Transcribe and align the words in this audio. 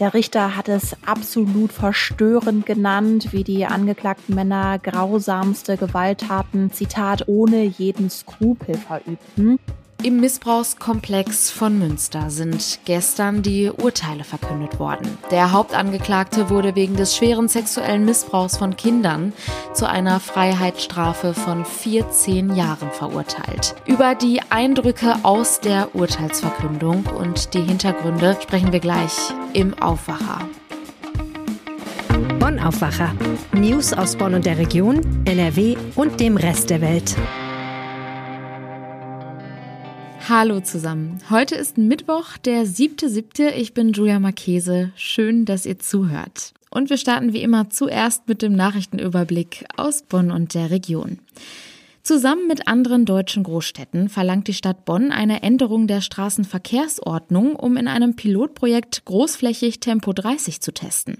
Der 0.00 0.14
Richter 0.14 0.56
hat 0.56 0.70
es 0.70 0.96
absolut 1.04 1.72
verstörend 1.72 2.64
genannt, 2.64 3.34
wie 3.34 3.44
die 3.44 3.66
angeklagten 3.66 4.34
Männer 4.34 4.78
grausamste 4.78 5.76
Gewalttaten, 5.76 6.72
Zitat, 6.72 7.28
ohne 7.28 7.64
jeden 7.64 8.08
Skrupel 8.08 8.78
verübten. 8.78 9.58
Im 10.02 10.18
Missbrauchskomplex 10.18 11.50
von 11.50 11.78
Münster 11.78 12.30
sind 12.30 12.80
gestern 12.86 13.42
die 13.42 13.70
Urteile 13.70 14.24
verkündet 14.24 14.78
worden. 14.78 15.18
Der 15.30 15.52
Hauptangeklagte 15.52 16.48
wurde 16.48 16.74
wegen 16.74 16.96
des 16.96 17.14
schweren 17.14 17.48
sexuellen 17.48 18.06
Missbrauchs 18.06 18.56
von 18.56 18.76
Kindern 18.76 19.34
zu 19.74 19.86
einer 19.86 20.18
Freiheitsstrafe 20.18 21.34
von 21.34 21.66
14 21.66 22.56
Jahren 22.56 22.90
verurteilt. 22.92 23.74
Über 23.84 24.14
die 24.14 24.40
Eindrücke 24.48 25.16
aus 25.22 25.60
der 25.60 25.94
Urteilsverkündung 25.94 27.04
und 27.04 27.52
die 27.52 27.62
Hintergründe 27.62 28.38
sprechen 28.42 28.72
wir 28.72 28.80
gleich 28.80 29.12
im 29.52 29.74
Aufwacher. 29.82 30.48
Bonn 32.38 32.58
Aufwacher. 32.58 33.12
News 33.52 33.92
aus 33.92 34.16
Bonn 34.16 34.34
und 34.34 34.46
der 34.46 34.56
Region, 34.56 35.22
NRW 35.26 35.76
und 35.94 36.20
dem 36.20 36.38
Rest 36.38 36.70
der 36.70 36.80
Welt. 36.80 37.16
Hallo 40.28 40.60
zusammen. 40.60 41.18
Heute 41.30 41.54
ist 41.54 41.78
Mittwoch, 41.78 42.36
der 42.36 42.64
7.7. 42.64 43.52
Ich 43.52 43.74
bin 43.74 43.92
Julia 43.92 44.20
Marchese. 44.20 44.92
Schön, 44.94 45.44
dass 45.44 45.66
ihr 45.66 45.78
zuhört. 45.78 46.52
Und 46.70 46.90
wir 46.90 46.98
starten 46.98 47.32
wie 47.32 47.42
immer 47.42 47.70
zuerst 47.70 48.28
mit 48.28 48.42
dem 48.42 48.54
Nachrichtenüberblick 48.54 49.64
aus 49.76 50.02
Bonn 50.02 50.30
und 50.30 50.54
der 50.54 50.70
Region. 50.70 51.18
Zusammen 52.02 52.48
mit 52.48 52.66
anderen 52.66 53.04
deutschen 53.04 53.42
Großstädten 53.42 54.08
verlangt 54.08 54.48
die 54.48 54.54
Stadt 54.54 54.86
Bonn 54.86 55.12
eine 55.12 55.42
Änderung 55.42 55.86
der 55.86 56.00
Straßenverkehrsordnung, 56.00 57.54
um 57.54 57.76
in 57.76 57.88
einem 57.88 58.16
Pilotprojekt 58.16 59.04
großflächig 59.04 59.80
Tempo 59.80 60.14
30 60.14 60.62
zu 60.62 60.72
testen. 60.72 61.18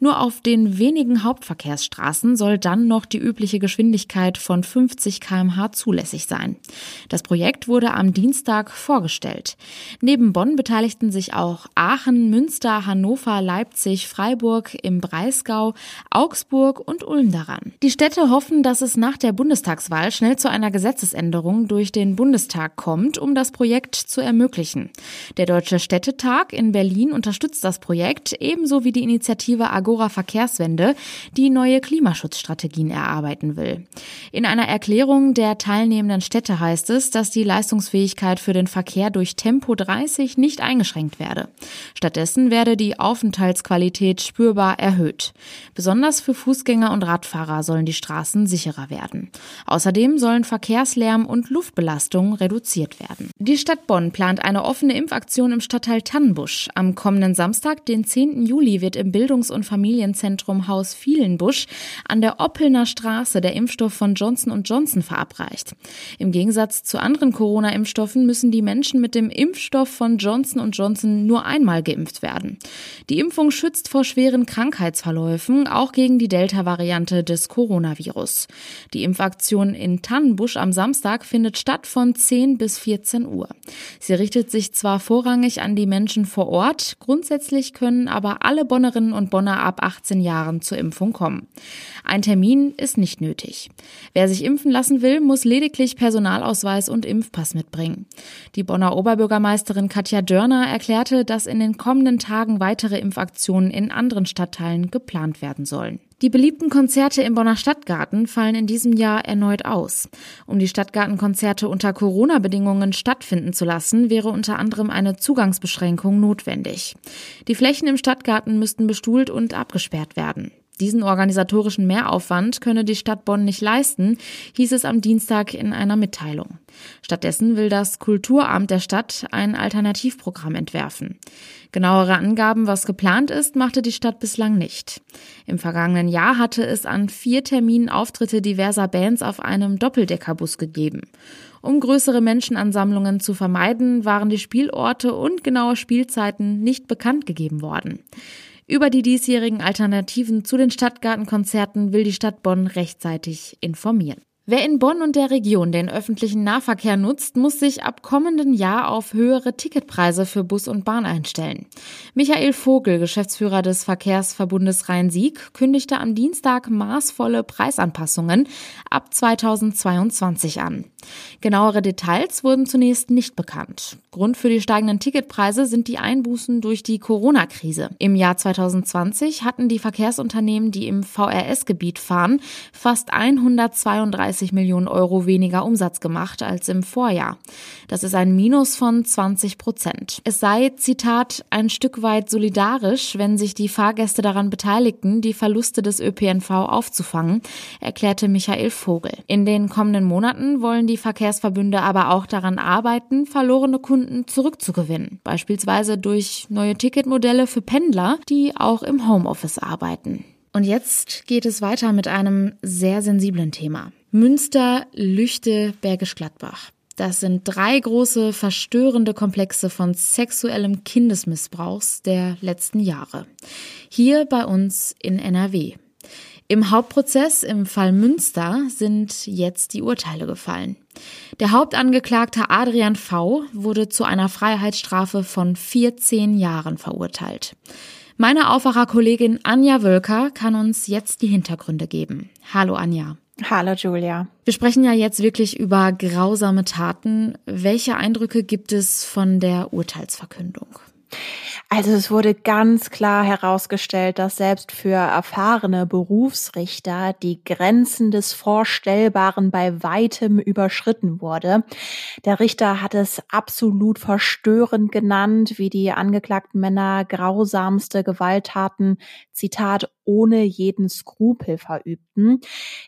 Nur 0.00 0.20
auf 0.20 0.40
den 0.40 0.78
wenigen 0.78 1.24
Hauptverkehrsstraßen 1.24 2.36
soll 2.36 2.56
dann 2.56 2.88
noch 2.88 3.04
die 3.04 3.18
übliche 3.18 3.58
Geschwindigkeit 3.58 4.38
von 4.38 4.64
50 4.64 5.20
kmh 5.20 5.72
zulässig 5.72 6.24
sein. 6.26 6.56
Das 7.10 7.22
Projekt 7.22 7.68
wurde 7.68 7.92
am 7.92 8.14
Dienstag 8.14 8.70
vorgestellt. 8.70 9.58
Neben 10.00 10.32
Bonn 10.32 10.56
beteiligten 10.56 11.12
sich 11.12 11.34
auch 11.34 11.66
Aachen, 11.74 12.30
Münster, 12.30 12.86
Hannover, 12.86 13.42
Leipzig, 13.42 14.08
Freiburg, 14.08 14.74
im 14.82 15.02
Breisgau, 15.02 15.74
Augsburg 16.10 16.80
und 16.80 17.04
Ulm 17.04 17.30
daran. 17.30 17.74
Die 17.82 17.90
Städte 17.90 18.30
hoffen, 18.30 18.62
dass 18.62 18.80
es 18.80 18.96
nach 18.96 19.18
der 19.18 19.32
Bundestagswahl 19.32 20.14
schnell 20.24 20.36
zu 20.36 20.48
einer 20.48 20.70
Gesetzesänderung 20.70 21.68
durch 21.68 21.92
den 21.92 22.16
Bundestag 22.16 22.76
kommt, 22.76 23.18
um 23.18 23.34
das 23.34 23.52
Projekt 23.52 23.94
zu 23.94 24.22
ermöglichen. 24.22 24.88
Der 25.36 25.44
Deutsche 25.44 25.78
Städtetag 25.78 26.54
in 26.54 26.72
Berlin 26.72 27.12
unterstützt 27.12 27.62
das 27.62 27.78
Projekt, 27.78 28.32
ebenso 28.40 28.84
wie 28.84 28.92
die 28.92 29.02
Initiative 29.02 29.68
Agora 29.68 30.08
Verkehrswende, 30.08 30.96
die 31.36 31.50
neue 31.50 31.82
Klimaschutzstrategien 31.82 32.90
erarbeiten 32.90 33.56
will. 33.56 33.84
In 34.32 34.46
einer 34.46 34.66
Erklärung 34.66 35.34
der 35.34 35.58
teilnehmenden 35.58 36.22
Städte 36.22 36.58
heißt 36.58 36.88
es, 36.88 37.10
dass 37.10 37.30
die 37.30 37.44
Leistungsfähigkeit 37.44 38.40
für 38.40 38.54
den 38.54 38.66
Verkehr 38.66 39.10
durch 39.10 39.36
Tempo 39.36 39.74
30 39.74 40.38
nicht 40.38 40.62
eingeschränkt 40.62 41.20
werde. 41.20 41.48
Stattdessen 41.94 42.50
werde 42.50 42.78
die 42.78 42.98
Aufenthaltsqualität 42.98 44.22
spürbar 44.22 44.78
erhöht. 44.78 45.34
Besonders 45.74 46.22
für 46.22 46.32
Fußgänger 46.32 46.92
und 46.92 47.02
Radfahrer 47.02 47.62
sollen 47.62 47.84
die 47.84 47.92
Straßen 47.92 48.46
sicherer 48.46 48.88
werden. 48.88 49.30
Außerdem 49.66 50.03
Außerdem 50.04 50.18
sollen 50.18 50.44
Verkehrslärm 50.44 51.24
und 51.24 51.48
Luftbelastung 51.48 52.34
reduziert 52.34 53.00
werden. 53.00 53.30
Die 53.38 53.56
Stadt 53.56 53.86
Bonn 53.86 54.12
plant 54.12 54.44
eine 54.44 54.62
offene 54.62 54.94
Impfaktion 54.98 55.50
im 55.50 55.62
Stadtteil 55.62 56.02
Tannenbusch. 56.02 56.68
Am 56.74 56.94
kommenden 56.94 57.34
Samstag, 57.34 57.86
den 57.86 58.04
10. 58.04 58.44
Juli, 58.44 58.82
wird 58.82 58.96
im 58.96 59.12
Bildungs- 59.12 59.50
und 59.50 59.64
Familienzentrum 59.64 60.68
Haus 60.68 60.92
Vielenbusch 60.92 61.64
an 62.06 62.20
der 62.20 62.38
Oppelner 62.38 62.84
Straße 62.84 63.40
der 63.40 63.54
Impfstoff 63.54 63.94
von 63.94 64.14
Johnson 64.14 64.62
Johnson 64.62 65.00
verabreicht. 65.00 65.74
Im 66.18 66.32
Gegensatz 66.32 66.82
zu 66.82 67.00
anderen 67.00 67.32
Corona-Impfstoffen 67.32 68.26
müssen 68.26 68.50
die 68.50 68.60
Menschen 68.60 69.00
mit 69.00 69.14
dem 69.14 69.30
Impfstoff 69.30 69.88
von 69.88 70.18
Johnson 70.18 70.70
Johnson 70.70 71.24
nur 71.24 71.46
einmal 71.46 71.82
geimpft 71.82 72.20
werden. 72.20 72.58
Die 73.08 73.20
Impfung 73.20 73.50
schützt 73.50 73.88
vor 73.88 74.04
schweren 74.04 74.44
Krankheitsverläufen, 74.44 75.66
auch 75.66 75.92
gegen 75.92 76.18
die 76.18 76.28
Delta-Variante 76.28 77.24
des 77.24 77.48
Coronavirus. 77.48 78.48
Die 78.92 79.02
Impfaktion 79.02 79.72
in 79.72 79.93
in 79.94 80.02
Tannenbusch 80.02 80.56
am 80.56 80.72
Samstag 80.72 81.24
findet 81.24 81.56
statt 81.56 81.86
von 81.86 82.16
10 82.16 82.58
bis 82.58 82.78
14 82.78 83.26
Uhr. 83.26 83.48
Sie 84.00 84.14
richtet 84.14 84.50
sich 84.50 84.72
zwar 84.72 84.98
vorrangig 84.98 85.62
an 85.62 85.76
die 85.76 85.86
Menschen 85.86 86.24
vor 86.24 86.48
Ort, 86.48 86.96
grundsätzlich 86.98 87.74
können 87.74 88.08
aber 88.08 88.44
alle 88.44 88.64
Bonnerinnen 88.64 89.12
und 89.12 89.30
Bonner 89.30 89.60
ab 89.60 89.84
18 89.84 90.20
Jahren 90.20 90.62
zur 90.62 90.78
Impfung 90.78 91.12
kommen. 91.12 91.46
Ein 92.02 92.22
Termin 92.22 92.74
ist 92.76 92.98
nicht 92.98 93.20
nötig. 93.20 93.70
Wer 94.14 94.26
sich 94.26 94.42
impfen 94.42 94.72
lassen 94.72 95.00
will, 95.00 95.20
muss 95.20 95.44
lediglich 95.44 95.94
Personalausweis 95.94 96.88
und 96.88 97.06
Impfpass 97.06 97.54
mitbringen. 97.54 98.06
Die 98.56 98.64
Bonner 98.64 98.96
Oberbürgermeisterin 98.96 99.88
Katja 99.88 100.22
Dörner 100.22 100.66
erklärte, 100.66 101.24
dass 101.24 101.46
in 101.46 101.60
den 101.60 101.76
kommenden 101.76 102.18
Tagen 102.18 102.58
weitere 102.58 102.98
Impfaktionen 102.98 103.70
in 103.70 103.92
anderen 103.92 104.26
Stadtteilen 104.26 104.90
geplant 104.90 105.40
werden 105.40 105.64
sollen. 105.66 106.00
Die 106.24 106.30
beliebten 106.30 106.70
Konzerte 106.70 107.20
im 107.20 107.34
Bonner 107.34 107.54
Stadtgarten 107.54 108.26
fallen 108.26 108.54
in 108.54 108.66
diesem 108.66 108.94
Jahr 108.94 109.26
erneut 109.26 109.66
aus. 109.66 110.08
Um 110.46 110.58
die 110.58 110.68
Stadtgartenkonzerte 110.68 111.68
unter 111.68 111.92
Corona-Bedingungen 111.92 112.94
stattfinden 112.94 113.52
zu 113.52 113.66
lassen, 113.66 114.08
wäre 114.08 114.30
unter 114.30 114.58
anderem 114.58 114.88
eine 114.88 115.16
Zugangsbeschränkung 115.16 116.20
notwendig. 116.20 116.96
Die 117.46 117.54
Flächen 117.54 117.88
im 117.88 117.98
Stadtgarten 117.98 118.58
müssten 118.58 118.86
bestuhlt 118.86 119.28
und 119.28 119.52
abgesperrt 119.52 120.16
werden. 120.16 120.50
Diesen 120.80 121.04
organisatorischen 121.04 121.86
Mehraufwand 121.86 122.60
könne 122.60 122.84
die 122.84 122.96
Stadt 122.96 123.24
Bonn 123.24 123.44
nicht 123.44 123.60
leisten, 123.60 124.18
hieß 124.56 124.72
es 124.72 124.84
am 124.84 125.00
Dienstag 125.00 125.54
in 125.54 125.72
einer 125.72 125.94
Mitteilung. 125.94 126.58
Stattdessen 127.00 127.56
will 127.56 127.68
das 127.68 128.00
Kulturamt 128.00 128.70
der 128.70 128.80
Stadt 128.80 129.26
ein 129.30 129.54
Alternativprogramm 129.54 130.56
entwerfen. 130.56 131.20
Genauere 131.70 132.16
Angaben, 132.16 132.66
was 132.66 132.86
geplant 132.86 133.30
ist, 133.30 133.54
machte 133.54 133.82
die 133.82 133.92
Stadt 133.92 134.18
bislang 134.18 134.58
nicht. 134.58 135.00
Im 135.46 135.58
vergangenen 135.58 136.08
Jahr 136.08 136.38
hatte 136.38 136.66
es 136.66 136.86
an 136.86 137.08
vier 137.08 137.44
Terminen 137.44 137.88
Auftritte 137.88 138.42
diverser 138.42 138.88
Bands 138.88 139.22
auf 139.22 139.38
einem 139.38 139.78
Doppeldeckerbus 139.78 140.58
gegeben. 140.58 141.02
Um 141.62 141.78
größere 141.78 142.20
Menschenansammlungen 142.20 143.20
zu 143.20 143.32
vermeiden, 143.32 144.04
waren 144.04 144.28
die 144.28 144.38
Spielorte 144.38 145.14
und 145.14 145.44
genaue 145.44 145.76
Spielzeiten 145.76 146.60
nicht 146.60 146.88
bekannt 146.88 147.26
gegeben 147.26 147.62
worden. 147.62 148.00
Über 148.66 148.88
die 148.88 149.02
diesjährigen 149.02 149.60
Alternativen 149.60 150.44
zu 150.44 150.56
den 150.56 150.70
Stadtgartenkonzerten 150.70 151.92
will 151.92 152.04
die 152.04 152.12
Stadt 152.12 152.42
Bonn 152.42 152.66
rechtzeitig 152.66 153.58
informieren. 153.60 154.22
Wer 154.46 154.62
in 154.62 154.78
Bonn 154.78 155.00
und 155.00 155.16
der 155.16 155.30
Region 155.30 155.72
den 155.72 155.88
öffentlichen 155.88 156.44
Nahverkehr 156.44 156.98
nutzt, 156.98 157.38
muss 157.38 157.58
sich 157.58 157.82
ab 157.82 158.02
kommenden 158.02 158.52
Jahr 158.52 158.88
auf 158.88 159.14
höhere 159.14 159.56
Ticketpreise 159.56 160.26
für 160.26 160.44
Bus 160.44 160.68
und 160.68 160.84
Bahn 160.84 161.06
einstellen. 161.06 161.64
Michael 162.12 162.52
Vogel, 162.52 162.98
Geschäftsführer 162.98 163.62
des 163.62 163.84
Verkehrsverbundes 163.84 164.90
Rhein-Sieg, 164.90 165.54
kündigte 165.54 165.98
am 165.98 166.14
Dienstag 166.14 166.68
maßvolle 166.68 167.42
Preisanpassungen 167.42 168.46
ab 168.90 169.14
2022 169.14 170.60
an. 170.60 170.84
Genauere 171.40 171.80
Details 171.80 172.44
wurden 172.44 172.66
zunächst 172.66 173.08
nicht 173.10 173.36
bekannt. 173.36 173.96
Grund 174.10 174.36
für 174.36 174.50
die 174.50 174.60
steigenden 174.60 175.00
Ticketpreise 175.00 175.64
sind 175.64 175.88
die 175.88 175.98
Einbußen 175.98 176.60
durch 176.60 176.82
die 176.82 176.98
Corona-Krise. 176.98 177.90
Im 177.98 178.14
Jahr 178.14 178.36
2020 178.36 179.42
hatten 179.42 179.68
die 179.68 179.78
Verkehrsunternehmen, 179.78 180.70
die 180.70 180.86
im 180.86 181.02
VRS-Gebiet 181.02 181.98
fahren, 181.98 182.40
fast 182.72 183.12
132 183.12 184.33
30 184.34 184.52
Millionen 184.52 184.88
Euro 184.88 185.26
weniger 185.26 185.64
Umsatz 185.64 186.00
gemacht 186.00 186.42
als 186.42 186.68
im 186.68 186.82
Vorjahr. 186.82 187.38
Das 187.86 188.02
ist 188.02 188.16
ein 188.16 188.34
Minus 188.34 188.74
von 188.74 189.04
20 189.04 189.58
Prozent. 189.58 190.20
Es 190.24 190.40
sei, 190.40 190.70
Zitat, 190.70 191.44
ein 191.50 191.70
Stück 191.70 192.02
weit 192.02 192.28
solidarisch, 192.28 193.16
wenn 193.16 193.38
sich 193.38 193.54
die 193.54 193.68
Fahrgäste 193.68 194.22
daran 194.22 194.50
beteiligten, 194.50 195.20
die 195.20 195.34
Verluste 195.34 195.82
des 195.82 196.00
ÖPNV 196.00 196.50
aufzufangen, 196.50 197.42
erklärte 197.80 198.26
Michael 198.26 198.70
Vogel. 198.70 199.12
In 199.28 199.46
den 199.46 199.68
kommenden 199.68 200.02
Monaten 200.02 200.60
wollen 200.60 200.88
die 200.88 200.96
Verkehrsverbünde 200.96 201.80
aber 201.80 202.10
auch 202.10 202.26
daran 202.26 202.58
arbeiten, 202.58 203.26
verlorene 203.26 203.78
Kunden 203.78 204.26
zurückzugewinnen, 204.26 205.20
beispielsweise 205.22 205.96
durch 205.96 206.46
neue 206.48 206.74
Ticketmodelle 206.74 207.46
für 207.46 207.62
Pendler, 207.62 208.18
die 208.28 208.52
auch 208.56 208.82
im 208.82 209.08
Homeoffice 209.08 209.58
arbeiten. 209.58 210.24
Und 210.54 210.62
jetzt 210.62 211.26
geht 211.26 211.46
es 211.46 211.62
weiter 211.62 211.92
mit 211.92 212.06
einem 212.06 212.52
sehr 212.62 213.02
sensiblen 213.02 213.50
Thema. 213.50 213.90
Münster, 214.12 214.86
Lüchte, 214.94 215.74
Bergisch 215.80 216.14
Gladbach. 216.14 216.70
Das 216.94 217.18
sind 217.18 217.42
drei 217.42 217.80
große 217.80 218.32
verstörende 218.32 219.14
Komplexe 219.14 219.68
von 219.68 219.94
sexuellem 219.94 220.84
Kindesmissbrauchs 220.84 222.02
der 222.02 222.36
letzten 222.40 222.78
Jahre. 222.78 223.26
Hier 223.88 224.26
bei 224.26 224.44
uns 224.44 224.94
in 225.02 225.18
NRW. 225.18 225.74
Im 226.46 226.70
Hauptprozess 226.70 227.42
im 227.42 227.66
Fall 227.66 227.90
Münster 227.90 228.60
sind 228.68 229.26
jetzt 229.26 229.74
die 229.74 229.82
Urteile 229.82 230.26
gefallen. 230.26 230.76
Der 231.40 231.50
Hauptangeklagte 231.50 232.48
Adrian 232.48 232.94
V. 232.94 233.42
wurde 233.52 233.88
zu 233.88 234.04
einer 234.04 234.28
Freiheitsstrafe 234.28 235.24
von 235.24 235.56
14 235.56 236.38
Jahren 236.38 236.78
verurteilt. 236.78 237.56
Meine 238.16 238.50
Aufwacherkollegin 238.50 239.40
Anja 239.42 239.82
Wölker 239.82 240.30
kann 240.30 240.54
uns 240.54 240.86
jetzt 240.86 241.20
die 241.20 241.26
Hintergründe 241.26 241.88
geben. 241.88 242.30
Hallo 242.52 242.74
Anja. 242.76 243.16
Hallo 243.50 243.72
Julia. 243.72 244.28
Wir 244.44 244.52
sprechen 244.52 244.84
ja 244.84 244.92
jetzt 244.92 245.20
wirklich 245.20 245.58
über 245.58 245.90
grausame 245.90 246.64
Taten. 246.64 247.36
Welche 247.44 247.96
Eindrücke 247.96 248.44
gibt 248.44 248.70
es 248.70 249.04
von 249.04 249.40
der 249.40 249.72
Urteilsverkündung? 249.72 250.68
Also 251.76 251.90
es 251.90 252.08
wurde 252.08 252.34
ganz 252.34 252.90
klar 252.90 253.24
herausgestellt, 253.24 254.20
dass 254.20 254.36
selbst 254.36 254.70
für 254.70 254.94
erfahrene 254.94 255.86
Berufsrichter 255.86 257.14
die 257.14 257.42
Grenzen 257.42 258.12
des 258.12 258.32
Vorstellbaren 258.32 259.50
bei 259.50 259.82
weitem 259.82 260.38
überschritten 260.38 261.20
wurde. 261.20 261.64
Der 262.24 262.38
Richter 262.38 262.80
hat 262.80 262.94
es 262.94 263.20
absolut 263.28 263.98
verstörend 263.98 264.92
genannt, 264.92 265.54
wie 265.56 265.68
die 265.68 265.90
angeklagten 265.90 266.60
Männer 266.60 267.04
grausamste 267.04 268.04
Gewalttaten, 268.04 268.98
Zitat, 269.32 269.90
ohne 270.04 270.42
jeden 270.42 270.88
Skrupel 270.88 271.58
verübten. 271.58 272.40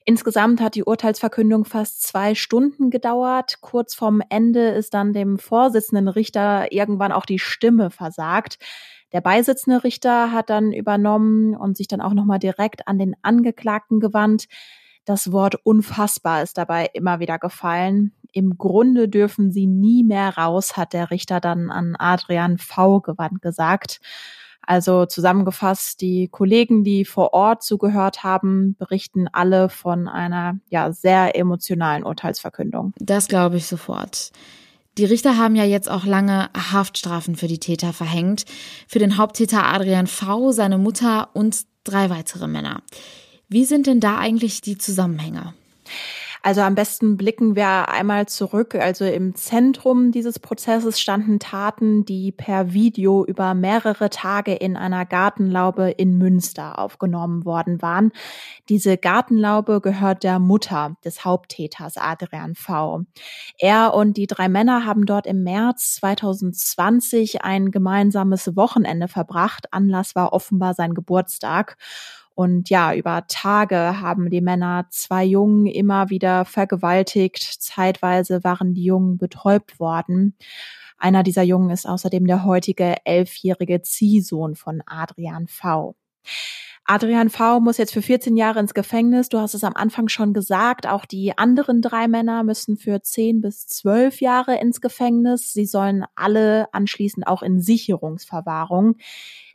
Insgesamt 0.04 0.60
hat 0.60 0.74
die 0.74 0.84
Urteilsverkündung 0.84 1.64
fast 1.64 2.02
zwei 2.02 2.34
Stunden 2.34 2.90
gedauert. 2.90 3.60
Kurz 3.60 3.94
vorm 3.94 4.22
Ende 4.28 4.68
ist 4.68 4.94
dann 4.94 5.12
dem 5.12 5.38
Vorsitzenden 5.38 6.08
Richter 6.08 6.72
irgendwann 6.72 7.12
auch 7.12 7.26
die 7.26 7.38
Stimme 7.38 7.90
versagt. 7.90 8.58
Der 9.12 9.20
beisitzende 9.20 9.84
Richter 9.84 10.32
hat 10.32 10.50
dann 10.50 10.72
übernommen 10.72 11.56
und 11.56 11.76
sich 11.76 11.88
dann 11.88 12.00
auch 12.00 12.12
nochmal 12.12 12.38
direkt 12.38 12.88
an 12.88 12.98
den 12.98 13.14
Angeklagten 13.22 14.00
gewandt. 14.00 14.46
Das 15.04 15.30
Wort 15.30 15.54
unfassbar 15.64 16.42
ist 16.42 16.58
dabei 16.58 16.90
immer 16.92 17.20
wieder 17.20 17.38
gefallen. 17.38 18.12
Im 18.32 18.58
Grunde 18.58 19.08
dürfen 19.08 19.52
sie 19.52 19.66
nie 19.66 20.02
mehr 20.02 20.36
raus, 20.36 20.76
hat 20.76 20.92
der 20.92 21.10
Richter 21.10 21.40
dann 21.40 21.70
an 21.70 21.94
Adrian 21.96 22.58
V. 22.58 23.00
gewandt 23.00 23.40
gesagt. 23.40 24.00
Also 24.66 25.06
zusammengefasst, 25.06 26.00
die 26.00 26.28
Kollegen, 26.28 26.82
die 26.82 27.04
vor 27.04 27.32
Ort 27.32 27.62
zugehört 27.62 28.24
haben, 28.24 28.74
berichten 28.78 29.28
alle 29.32 29.68
von 29.68 30.08
einer 30.08 30.58
ja 30.68 30.92
sehr 30.92 31.36
emotionalen 31.36 32.02
Urteilsverkündung. 32.02 32.92
Das 32.98 33.28
glaube 33.28 33.56
ich 33.56 33.66
sofort. 33.66 34.32
Die 34.98 35.04
Richter 35.04 35.36
haben 35.36 35.56
ja 35.56 35.64
jetzt 35.64 35.90
auch 35.90 36.04
lange 36.04 36.48
Haftstrafen 36.56 37.36
für 37.36 37.48
die 37.48 37.60
Täter 37.60 37.92
verhängt. 37.92 38.44
Für 38.88 38.98
den 38.98 39.18
Haupttäter 39.18 39.66
Adrian 39.66 40.06
V., 40.06 40.52
seine 40.52 40.78
Mutter 40.78 41.28
und 41.34 41.64
drei 41.84 42.10
weitere 42.10 42.48
Männer. 42.48 42.82
Wie 43.48 43.64
sind 43.64 43.86
denn 43.86 44.00
da 44.00 44.18
eigentlich 44.18 44.62
die 44.62 44.78
Zusammenhänge? 44.78 45.54
Also 46.46 46.60
am 46.60 46.76
besten 46.76 47.16
blicken 47.16 47.56
wir 47.56 47.88
einmal 47.88 48.26
zurück. 48.26 48.76
Also 48.76 49.04
im 49.04 49.34
Zentrum 49.34 50.12
dieses 50.12 50.38
Prozesses 50.38 51.00
standen 51.00 51.40
Taten, 51.40 52.04
die 52.04 52.30
per 52.30 52.72
Video 52.72 53.24
über 53.24 53.52
mehrere 53.54 54.10
Tage 54.10 54.54
in 54.54 54.76
einer 54.76 55.04
Gartenlaube 55.06 55.90
in 55.90 56.18
Münster 56.18 56.78
aufgenommen 56.78 57.44
worden 57.44 57.82
waren. 57.82 58.12
Diese 58.68 58.96
Gartenlaube 58.96 59.80
gehört 59.80 60.22
der 60.22 60.38
Mutter 60.38 60.94
des 61.04 61.24
Haupttäters 61.24 61.96
Adrian 61.96 62.54
V. 62.54 63.00
Er 63.58 63.92
und 63.94 64.16
die 64.16 64.28
drei 64.28 64.48
Männer 64.48 64.86
haben 64.86 65.04
dort 65.04 65.26
im 65.26 65.42
März 65.42 65.96
2020 65.96 67.42
ein 67.42 67.72
gemeinsames 67.72 68.54
Wochenende 68.54 69.08
verbracht. 69.08 69.66
Anlass 69.72 70.14
war 70.14 70.32
offenbar 70.32 70.74
sein 70.74 70.94
Geburtstag. 70.94 71.76
Und 72.36 72.68
ja, 72.68 72.94
über 72.94 73.26
Tage 73.28 74.02
haben 74.02 74.28
die 74.28 74.42
Männer 74.42 74.86
zwei 74.90 75.24
Jungen 75.24 75.64
immer 75.64 76.10
wieder 76.10 76.44
vergewaltigt. 76.44 77.42
Zeitweise 77.62 78.44
waren 78.44 78.74
die 78.74 78.84
Jungen 78.84 79.16
betäubt 79.16 79.80
worden. 79.80 80.36
Einer 80.98 81.22
dieser 81.22 81.42
Jungen 81.42 81.70
ist 81.70 81.88
außerdem 81.88 82.26
der 82.26 82.44
heutige 82.44 82.96
elfjährige 83.04 83.80
Ziehsohn 83.80 84.54
von 84.54 84.82
Adrian 84.84 85.46
V. 85.48 85.96
Adrian 86.84 87.30
V. 87.30 87.60
muss 87.60 87.78
jetzt 87.78 87.94
für 87.94 88.02
14 88.02 88.36
Jahre 88.36 88.60
ins 88.60 88.74
Gefängnis. 88.74 89.30
Du 89.30 89.38
hast 89.38 89.54
es 89.54 89.64
am 89.64 89.74
Anfang 89.74 90.08
schon 90.08 90.34
gesagt. 90.34 90.86
Auch 90.86 91.06
die 91.06 91.38
anderen 91.38 91.80
drei 91.80 92.06
Männer 92.06 92.44
müssen 92.44 92.76
für 92.76 93.00
10 93.00 93.40
bis 93.40 93.66
12 93.66 94.20
Jahre 94.20 94.60
ins 94.60 94.82
Gefängnis. 94.82 95.54
Sie 95.54 95.64
sollen 95.64 96.04
alle 96.14 96.68
anschließend 96.72 97.26
auch 97.26 97.42
in 97.42 97.60
Sicherungsverwahrung. 97.62 98.96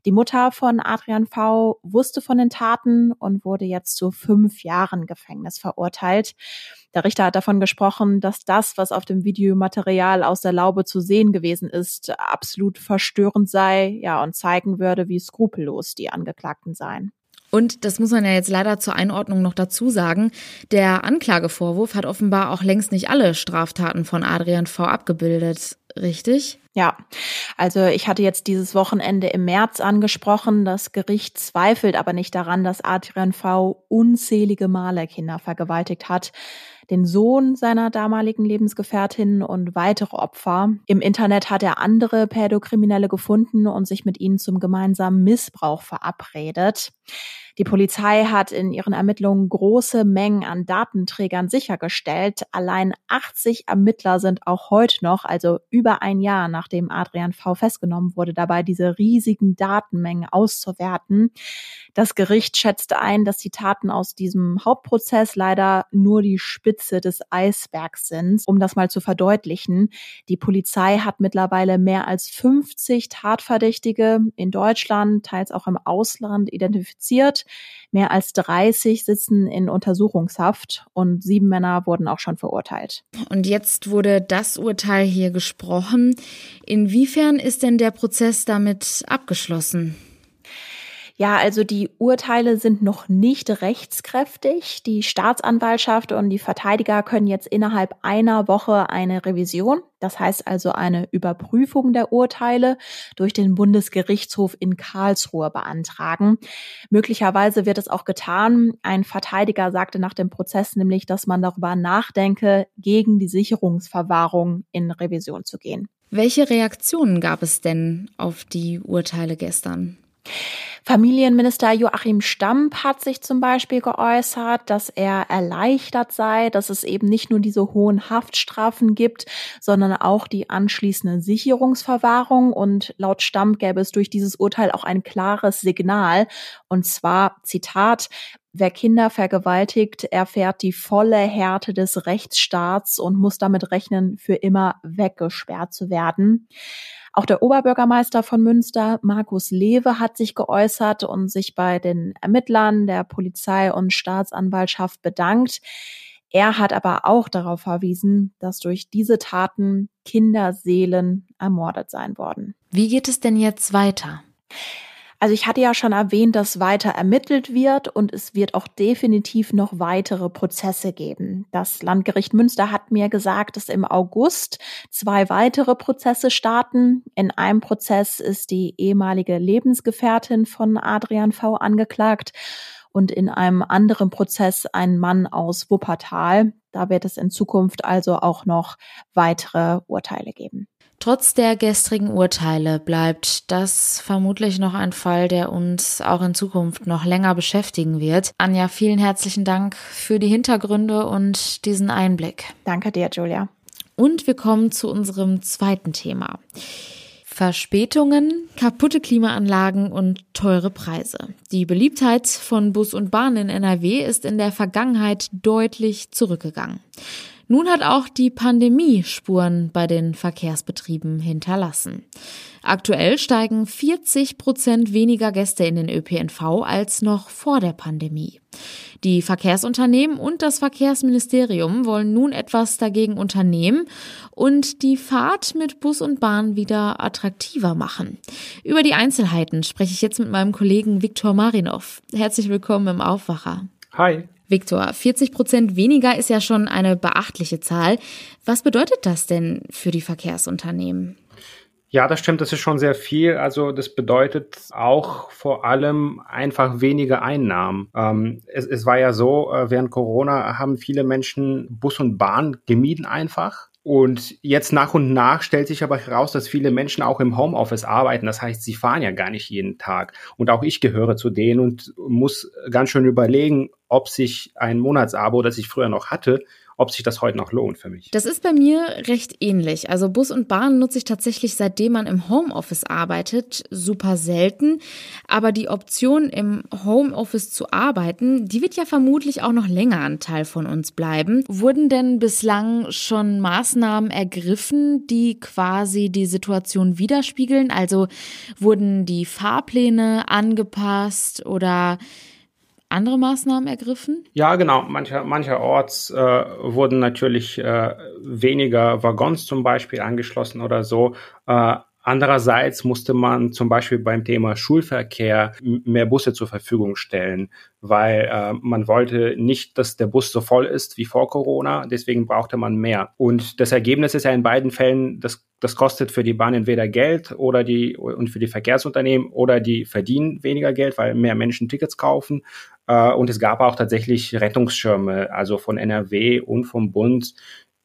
Die 0.06 0.12
Mutter 0.12 0.52
von 0.52 0.80
Adrian 0.80 1.28
V. 1.28 1.80
wusste 1.84 2.22
von 2.22 2.40
den 2.40 2.50
Taten 2.50 3.12
und 3.12 3.46
wurde 3.46 3.66
jetzt 3.66 3.96
zu 3.98 4.10
fünf 4.10 4.64
Jahren 4.64 5.06
Gefängnis 5.06 5.60
verurteilt. 5.60 6.34
Der 6.96 7.04
Richter 7.04 7.26
hat 7.26 7.36
davon 7.36 7.60
gesprochen, 7.60 8.20
dass 8.20 8.44
das, 8.44 8.78
was 8.78 8.92
auf 8.92 9.06
dem 9.06 9.24
Videomaterial 9.24 10.24
aus 10.24 10.42
der 10.42 10.54
Laube 10.54 10.86
zu 10.86 11.02
sehen 11.02 11.32
gewesen 11.32 11.70
ist, 11.70 12.10
absolut 12.20 12.80
verstörend 12.80 13.48
sei, 13.48 14.00
ja, 14.02 14.24
und 14.24 14.36
zeigen 14.36 14.80
würde, 14.80 15.08
wie 15.08 15.20
skrupellos 15.20 15.94
die 15.94 16.10
Angeklagten 16.10 16.74
seien. 16.74 17.12
Und 17.52 17.84
das 17.86 18.00
muss 18.00 18.12
man 18.12 18.26
ja 18.26 18.32
jetzt 18.32 18.50
leider 18.50 18.80
zur 18.80 18.96
Einordnung 18.96 19.42
noch 19.42 19.54
dazu 19.54 19.90
sagen. 19.90 20.32
Der 20.72 21.04
Anklagevorwurf 21.04 21.96
hat 21.96 22.06
offenbar 22.06 22.52
auch 22.52 22.64
längst 22.64 22.92
nicht 22.92 23.10
alle 23.10 23.34
Straftaten 23.36 24.06
von 24.06 24.24
Adrian 24.24 24.68
V 24.68 24.86
abgebildet. 24.86 25.78
Richtig? 26.00 26.60
Ja, 26.74 26.96
also 27.58 27.86
ich 27.86 28.08
hatte 28.08 28.24
jetzt 28.24 28.48
dieses 28.48 28.74
Wochenende 28.74 29.28
im 29.28 29.44
März 29.44 29.82
angesprochen. 29.82 30.64
Das 30.64 30.94
Gericht 30.94 31.38
zweifelt 31.38 31.98
aber 31.98 32.14
nicht 32.14 32.34
daran, 32.34 32.64
dass 32.64 32.82
Adrian 32.82 33.34
V. 33.34 33.84
unzählige 33.90 34.70
Male 34.70 35.06
Kinder 35.08 35.38
vergewaltigt 35.38 36.08
hat. 36.08 36.32
Den 36.92 37.06
Sohn 37.06 37.56
seiner 37.56 37.90
damaligen 37.90 38.44
Lebensgefährtin 38.44 39.42
und 39.42 39.76
weitere 39.76 40.16
Opfer. 40.16 40.74
Im 40.88 41.00
Internet 41.00 41.50
hat 41.50 41.64
er 41.64 41.80
andere 41.80 42.28
Pädokriminelle 42.28 43.08
gefunden 43.08 43.66
und 43.66 43.88
sich 43.88 44.04
mit 44.04 44.20
ihnen 44.20 44.38
zum 44.38 44.60
gemeinsamen 44.60 45.24
Missbrauch 45.24 45.82
verabredet. 45.82 46.92
Die 47.58 47.64
Polizei 47.64 48.26
hat 48.26 48.52
in 48.52 48.72
ihren 48.72 48.94
Ermittlungen 48.94 49.50
große 49.50 50.06
Mengen 50.06 50.44
an 50.44 50.66
Datenträgern 50.66 51.50
sichergestellt. 51.50 52.44
Allein 52.52 52.94
80 53.08 53.68
Ermittler 53.68 54.20
sind 54.20 54.48
auch 54.48 54.70
heute 54.70 54.98
noch, 55.02 55.26
also 55.26 55.60
über 55.70 56.02
ein 56.02 56.22
Jahr 56.22 56.48
nachdem 56.48 56.92
Adrian 56.92 57.34
V 57.34 57.56
festgenommen 57.56 58.16
wurde, 58.16 58.34
dabei 58.34 58.64
diese 58.64 58.98
riesigen 58.98 59.56
Datenmengen 59.56 60.28
auszuwerten. 60.30 61.32
Das 61.94 62.16
Gericht 62.16 62.58
schätzte 62.58 63.00
ein, 63.00 63.26
dass 63.26 63.38
die 63.38 63.50
Taten 63.50 63.90
aus 63.90 64.16
diesem 64.16 64.64
Hauptprozess 64.64 65.36
leider 65.36 65.88
nur 65.92 66.22
die 66.22 66.40
Spitze 66.40 67.02
des 67.02 67.20
Eisbergs 67.30 68.08
sind. 68.08 68.44
Um 68.46 68.60
das 68.60 68.76
mal 68.76 68.90
zu 68.90 69.02
verdeutlichen, 69.02 69.90
die 70.30 70.38
Polizei 70.38 71.00
hat 71.00 71.20
mittlerweile 71.20 71.78
mehr 71.78 72.08
als 72.08 72.30
50 72.30 73.10
Tatverdächtige 73.10 74.20
in 74.36 74.52
Deutschland, 74.52 75.26
teils 75.26 75.52
auch 75.52 75.68
im 75.68 75.78
Ausland 75.78 76.52
identifiziert. 76.52 77.41
Mehr 77.92 78.12
als 78.12 78.32
30 78.34 79.04
sitzen 79.04 79.48
in 79.48 79.70
Untersuchungshaft 79.70 80.86
und 80.94 81.24
sieben 81.24 81.48
Männer 81.48 81.86
wurden 81.86 82.08
auch 82.08 82.20
schon 82.20 82.38
verurteilt. 82.38 83.04
Und 83.30 83.46
jetzt 83.48 83.90
wurde 83.90 84.22
das 84.22 84.58
Urteil 84.58 85.06
hier 85.06 85.32
gesprochen. 85.32 86.16
Inwiefern 86.66 87.38
ist 87.38 87.64
denn 87.64 87.78
der 87.78 87.92
Prozess 87.92 88.46
damit 88.46 89.04
abgeschlossen? 89.08 89.96
Ja, 91.22 91.38
also 91.38 91.64
die 91.64 91.92
Urteile 92.00 92.58
sind 92.58 92.82
noch 92.82 93.08
nicht 93.08 93.62
rechtskräftig. 93.62 94.82
Die 94.82 95.04
Staatsanwaltschaft 95.04 96.14
und 96.14 96.32
die 96.32 96.40
Verteidiger 96.40 97.04
können 97.04 97.28
jetzt 97.28 97.46
innerhalb 97.46 97.94
einer 98.02 98.48
Woche 98.48 98.90
eine 98.90 99.24
Revision, 99.24 99.82
das 100.00 100.20
heißt 100.20 100.48
also 100.48 100.72
eine 100.72 101.08
Überprüfung 101.12 101.94
der 101.94 102.12
Urteile 102.12 102.76
durch 103.18 103.34
den 103.34 103.54
Bundesgerichtshof 103.54 104.58
in 104.60 104.78
Karlsruhe 104.78 105.52
beantragen. 105.52 106.40
Möglicherweise 106.90 107.68
wird 107.68 107.78
es 107.78 107.88
auch 107.88 108.04
getan. 108.04 108.72
Ein 108.82 109.04
Verteidiger 109.04 109.72
sagte 109.72 110.00
nach 110.00 110.16
dem 110.16 110.32
Prozess 110.32 110.76
nämlich, 110.76 111.06
dass 111.06 111.28
man 111.28 111.44
darüber 111.44 111.76
nachdenke, 111.76 112.66
gegen 112.80 113.20
die 113.20 113.28
Sicherungsverwahrung 113.28 114.64
in 114.72 114.90
Revision 114.90 115.46
zu 115.46 115.60
gehen. 115.60 115.88
Welche 116.10 116.50
Reaktionen 116.50 117.22
gab 117.22 117.44
es 117.44 117.62
denn 117.62 118.10
auf 118.18 118.44
die 118.44 118.80
Urteile 118.80 119.36
gestern? 119.36 120.00
Familienminister 120.84 121.72
Joachim 121.74 122.22
Stamp 122.22 122.84
hat 122.84 123.02
sich 123.02 123.22
zum 123.22 123.40
Beispiel 123.40 123.82
geäußert, 123.82 124.62
dass 124.66 124.90
er 124.90 125.28
erleichtert 125.30 126.12
sei, 126.12 126.50
dass 126.50 126.72
es 126.72 126.84
eben 126.84 127.08
nicht 127.08 127.30
nur 127.30 127.40
diese 127.40 127.74
hohen 127.74 128.10
Haftstrafen 128.10 128.96
gibt, 128.96 129.26
sondern 129.60 129.94
auch 129.94 130.28
die 130.28 130.50
anschließende 130.50 131.22
Sicherungsverwahrung. 131.22 132.52
Und 132.52 132.96
laut 132.98 133.22
Stamp 133.22 133.60
gäbe 133.60 133.80
es 133.80 133.92
durch 133.92 134.10
dieses 134.10 134.36
Urteil 134.36 134.72
auch 134.72 134.84
ein 134.84 135.04
klares 135.04 135.62
Signal. 135.62 136.28
Und 136.68 136.86
zwar, 136.86 137.38
Zitat, 137.44 138.10
Wer 138.54 138.70
Kinder 138.70 139.10
vergewaltigt, 139.10 140.04
erfährt 140.04 140.62
die 140.62 140.74
volle 140.74 141.16
Härte 141.16 141.74
des 141.74 142.06
Rechtsstaats 142.06 143.00
und 143.00 143.16
muss 143.16 143.38
damit 143.38 143.72
rechnen, 143.72 144.18
für 144.18 144.36
immer 144.36 144.76
weggesperrt 144.84 145.74
zu 145.74 145.90
werden. 145.90 146.50
Auch 147.14 147.26
der 147.26 147.44
Oberbürgermeister 147.44 148.24
von 148.24 148.42
Münster, 148.42 149.00
Markus 149.02 149.52
Lewe, 149.52 150.00
hat 150.00 150.16
sich 150.16 150.34
geäußert 150.34 151.04
und 151.04 151.30
sich 151.30 151.56
bei 151.56 151.80
den 151.80 152.14
Ermittlern 152.22 152.88
der 152.88 153.04
Polizei 153.04 153.72
und 153.74 153.92
Staatsanwaltschaft 153.92 155.02
bedankt. 155.02 155.62
Er 156.30 156.58
hat 156.58 156.72
aber 156.72 157.06
auch 157.06 157.28
darauf 157.28 157.62
verwiesen, 157.62 158.34
dass 158.40 158.60
durch 158.60 158.90
diese 158.90 159.20
Taten 159.20 159.90
Kinderseelen 160.06 161.28
ermordet 161.38 161.92
sein 161.92 162.18
worden. 162.18 162.56
Wie 162.70 162.88
geht 162.88 163.10
es 163.10 163.20
denn 163.20 163.36
jetzt 163.36 163.74
weiter? 163.74 164.24
Also 165.22 165.36
ich 165.36 165.46
hatte 165.46 165.62
ja 165.62 165.76
schon 165.76 165.92
erwähnt, 165.92 166.36
dass 166.36 166.60
weiter 166.60 166.90
ermittelt 166.90 167.54
wird 167.54 167.88
und 167.88 168.12
es 168.12 168.34
wird 168.34 168.56
auch 168.56 168.68
definitiv 168.68 169.54
noch 169.54 169.70
weitere 169.78 170.30
Prozesse 170.30 170.94
geben. 170.94 171.46
Das 171.52 171.84
Landgericht 171.84 172.34
Münster 172.34 172.72
hat 172.72 172.90
mir 172.90 173.08
gesagt, 173.08 173.56
dass 173.56 173.70
im 173.70 173.86
August 173.86 174.58
zwei 174.90 175.30
weitere 175.30 175.76
Prozesse 175.76 176.32
starten. 176.32 177.04
In 177.14 177.30
einem 177.30 177.62
Prozess 177.62 178.20
ist 178.20 178.50
die 178.50 178.74
ehemalige 178.80 179.38
Lebensgefährtin 179.38 180.48
von 180.48 180.76
Adrian 180.78 181.34
V 181.34 181.54
angeklagt 181.54 182.32
und 182.92 183.12
in 183.12 183.30
einem 183.30 183.62
anderen 183.62 184.10
Prozess 184.10 184.66
ein 184.66 184.98
Mann 184.98 185.28
aus 185.28 185.70
Wuppertal. 185.70 186.54
Da 186.72 186.90
wird 186.90 187.06
es 187.06 187.18
in 187.18 187.30
Zukunft 187.30 187.86
also 187.86 188.16
auch 188.16 188.48
noch 188.48 188.76
weitere 189.14 189.82
Urteile 189.86 190.32
geben. 190.32 190.68
Trotz 191.02 191.34
der 191.34 191.56
gestrigen 191.56 192.12
Urteile 192.12 192.78
bleibt 192.78 193.50
das 193.50 194.00
vermutlich 194.00 194.60
noch 194.60 194.76
ein 194.76 194.94
Fall, 194.94 195.28
der 195.28 195.52
uns 195.52 196.00
auch 196.00 196.22
in 196.22 196.36
Zukunft 196.36 196.86
noch 196.86 197.06
länger 197.06 197.34
beschäftigen 197.34 198.00
wird. 198.00 198.34
Anja, 198.38 198.68
vielen 198.68 199.00
herzlichen 199.00 199.44
Dank 199.44 199.76
für 199.76 200.20
die 200.20 200.28
Hintergründe 200.28 201.08
und 201.08 201.66
diesen 201.66 201.90
Einblick. 201.90 202.54
Danke 202.66 202.92
dir, 202.92 203.10
Julia. 203.12 203.50
Und 203.96 204.28
wir 204.28 204.36
kommen 204.36 204.72
zu 204.72 204.92
unserem 204.92 205.42
zweiten 205.42 205.92
Thema. 205.92 206.38
Verspätungen, 207.26 208.48
kaputte 208.56 209.00
Klimaanlagen 209.00 209.92
und 209.92 210.24
teure 210.36 210.70
Preise. 210.70 211.18
Die 211.52 211.66
Beliebtheit 211.66 212.28
von 212.28 212.74
Bus 212.74 212.94
und 212.94 213.10
Bahn 213.10 213.38
in 213.38 213.50
NRW 213.50 214.06
ist 214.06 214.24
in 214.24 214.38
der 214.38 214.52
Vergangenheit 214.52 215.30
deutlich 215.32 216.12
zurückgegangen. 216.12 216.80
Nun 217.52 217.68
hat 217.68 217.84
auch 217.84 218.08
die 218.08 218.30
Pandemie 218.30 219.04
Spuren 219.04 219.72
bei 219.74 219.86
den 219.86 220.14
Verkehrsbetrieben 220.14 221.20
hinterlassen. 221.20 222.06
Aktuell 222.64 223.18
steigen 223.18 223.66
40 223.66 224.38
Prozent 224.38 224.94
weniger 224.94 225.34
Gäste 225.34 225.66
in 225.66 225.76
den 225.76 225.90
ÖPNV 225.90 226.64
als 226.64 227.02
noch 227.02 227.30
vor 227.30 227.60
der 227.60 227.74
Pandemie. 227.74 228.40
Die 229.04 229.22
Verkehrsunternehmen 229.22 230.18
und 230.18 230.42
das 230.44 230.60
Verkehrsministerium 230.60 231.86
wollen 231.86 232.14
nun 232.14 232.32
etwas 232.32 232.78
dagegen 232.78 233.18
unternehmen 233.18 233.84
und 234.32 234.82
die 234.82 234.96
Fahrt 234.96 235.54
mit 235.54 235.82
Bus 235.82 236.00
und 236.00 236.22
Bahn 236.22 236.56
wieder 236.56 237.04
attraktiver 237.04 237.76
machen. 237.76 238.18
Über 238.64 238.82
die 238.82 238.94
Einzelheiten 238.94 239.64
spreche 239.64 239.92
ich 239.92 240.02
jetzt 240.02 240.20
mit 240.20 240.32
meinem 240.32 240.54
Kollegen 240.54 241.02
Viktor 241.02 241.34
Marinov. 241.34 242.02
Herzlich 242.14 242.48
willkommen 242.48 242.88
im 242.88 243.02
Aufwacher. 243.02 243.66
Hi. 243.92 244.24
Viktor, 244.52 244.94
40 244.94 245.32
Prozent 245.32 245.76
weniger 245.76 246.18
ist 246.18 246.30
ja 246.30 246.42
schon 246.42 246.68
eine 246.68 246.96
beachtliche 246.96 247.60
Zahl. 247.60 247.98
Was 248.46 248.62
bedeutet 248.62 249.00
das 249.04 249.26
denn 249.26 249.64
für 249.70 249.92
die 249.92 250.02
Verkehrsunternehmen? 250.02 251.18
Ja, 251.94 252.08
das 252.08 252.20
stimmt, 252.20 252.40
das 252.40 252.54
ist 252.54 252.62
schon 252.62 252.80
sehr 252.80 252.96
viel. 252.96 253.36
Also 253.36 253.74
das 253.74 253.94
bedeutet 253.94 254.58
auch 254.72 255.30
vor 255.32 255.66
allem 255.66 256.22
einfach 256.26 256.80
weniger 256.80 257.22
Einnahmen. 257.22 257.90
Ähm, 257.94 258.42
es, 258.48 258.66
es, 258.66 258.86
war 258.86 258.98
ja 258.98 259.12
so, 259.12 259.52
äh, 259.54 259.70
während 259.70 259.92
Corona 259.92 260.58
haben 260.58 260.78
viele 260.78 261.04
Menschen 261.04 261.68
Bus 261.70 262.00
und 262.00 262.18
Bahn 262.18 262.58
gemieden 262.66 263.06
einfach. 263.06 263.71
Und 263.84 264.36
jetzt 264.44 264.74
nach 264.74 264.94
und 264.94 265.12
nach 265.12 265.42
stellt 265.42 265.68
sich 265.68 265.84
aber 265.84 265.98
heraus, 265.98 266.32
dass 266.32 266.48
viele 266.48 266.70
Menschen 266.70 267.02
auch 267.02 267.20
im 267.20 267.36
Homeoffice 267.36 267.84
arbeiten. 267.84 268.28
Das 268.28 268.42
heißt, 268.42 268.62
sie 268.62 268.76
fahren 268.76 269.02
ja 269.02 269.10
gar 269.10 269.32
nicht 269.32 269.50
jeden 269.50 269.80
Tag. 269.80 270.14
Und 270.38 270.52
auch 270.52 270.62
ich 270.62 270.82
gehöre 270.82 271.18
zu 271.18 271.32
denen 271.32 271.60
und 271.60 271.94
muss 271.98 272.52
ganz 272.70 272.92
schön 272.92 273.06
überlegen, 273.06 273.70
ob 273.88 274.08
sich 274.08 274.52
ein 274.56 274.78
Monatsabo, 274.78 275.42
das 275.42 275.58
ich 275.58 275.68
früher 275.68 275.90
noch 275.90 276.08
hatte, 276.08 276.44
ob 276.82 276.92
sich 276.92 277.04
das 277.04 277.22
heute 277.22 277.38
noch 277.38 277.52
lohnt 277.52 277.78
für 277.78 277.90
mich. 277.90 278.10
Das 278.12 278.26
ist 278.26 278.42
bei 278.42 278.54
mir 278.54 278.82
recht 279.08 279.36
ähnlich. 279.40 279.90
Also 279.92 280.10
Bus 280.10 280.32
und 280.32 280.48
Bahn 280.48 280.80
nutze 280.80 280.98
ich 280.98 281.04
tatsächlich, 281.04 281.56
seitdem 281.56 281.92
man 281.92 282.08
im 282.08 282.28
Homeoffice 282.28 282.84
arbeitet, 282.84 283.64
super 283.70 284.18
selten. 284.18 284.80
Aber 285.28 285.52
die 285.52 285.70
Option, 285.70 286.30
im 286.30 286.64
Homeoffice 286.84 287.52
zu 287.52 287.72
arbeiten, 287.72 288.48
die 288.48 288.64
wird 288.64 288.76
ja 288.76 288.86
vermutlich 288.86 289.44
auch 289.44 289.52
noch 289.52 289.68
länger 289.68 290.02
ein 290.02 290.20
Teil 290.20 290.44
von 290.44 290.66
uns 290.66 290.92
bleiben. 290.92 291.44
Wurden 291.48 291.88
denn 291.88 292.18
bislang 292.18 292.90
schon 292.90 293.40
Maßnahmen 293.40 294.10
ergriffen, 294.10 295.06
die 295.06 295.40
quasi 295.40 296.10
die 296.10 296.26
Situation 296.26 296.98
widerspiegeln? 296.98 297.70
Also 297.70 298.08
wurden 298.58 299.06
die 299.06 299.26
Fahrpläne 299.26 300.30
angepasst 300.30 301.46
oder 301.46 302.00
andere 302.92 303.18
Maßnahmen 303.18 303.68
ergriffen? 303.68 304.26
Ja, 304.34 304.56
genau. 304.56 304.84
Mancher, 304.84 305.24
mancherorts 305.24 306.10
äh, 306.10 306.16
wurden 306.16 307.00
natürlich 307.00 307.58
äh, 307.58 307.96
weniger 308.22 309.04
Waggons 309.04 309.46
zum 309.46 309.64
Beispiel 309.64 310.02
angeschlossen 310.02 310.62
oder 310.62 310.84
so. 310.84 311.16
Äh, 311.48 311.76
Andererseits 312.04 312.84
musste 312.84 313.14
man 313.14 313.54
zum 313.54 313.70
Beispiel 313.70 314.00
beim 314.00 314.26
Thema 314.26 314.56
Schulverkehr 314.56 315.54
mehr 315.62 316.08
Busse 316.08 316.34
zur 316.34 316.48
Verfügung 316.48 316.96
stellen, 316.96 317.50
weil 317.80 318.28
äh, 318.32 318.54
man 318.54 318.88
wollte 318.88 319.36
nicht, 319.38 319.78
dass 319.78 319.98
der 319.98 320.08
Bus 320.08 320.32
so 320.32 320.42
voll 320.42 320.66
ist 320.66 320.98
wie 320.98 321.06
vor 321.06 321.28
Corona. 321.28 321.86
Deswegen 321.86 322.26
brauchte 322.26 322.58
man 322.58 322.76
mehr. 322.76 323.14
Und 323.18 323.60
das 323.60 323.72
Ergebnis 323.72 324.16
ist 324.16 324.24
ja 324.24 324.32
in 324.32 324.42
beiden 324.42 324.72
Fällen, 324.72 325.20
das, 325.20 325.46
das 325.60 325.76
kostet 325.76 326.12
für 326.12 326.24
die 326.24 326.34
Bahn 326.34 326.56
entweder 326.56 326.88
Geld 326.88 327.34
oder 327.38 327.64
die 327.64 327.96
und 327.96 328.32
für 328.32 328.40
die 328.40 328.48
Verkehrsunternehmen 328.48 329.28
oder 329.28 329.60
die 329.60 329.86
verdienen 329.86 330.42
weniger 330.44 330.74
Geld, 330.74 330.98
weil 330.98 331.14
mehr 331.14 331.36
Menschen 331.36 331.70
Tickets 331.70 331.98
kaufen. 331.98 332.42
Äh, 332.92 333.14
und 333.14 333.30
es 333.30 333.40
gab 333.40 333.62
auch 333.62 333.76
tatsächlich 333.76 334.36
Rettungsschirme, 334.36 335.32
also 335.32 335.58
von 335.58 335.78
NRW 335.78 336.42
und 336.42 336.66
vom 336.66 336.92
Bund, 336.92 337.34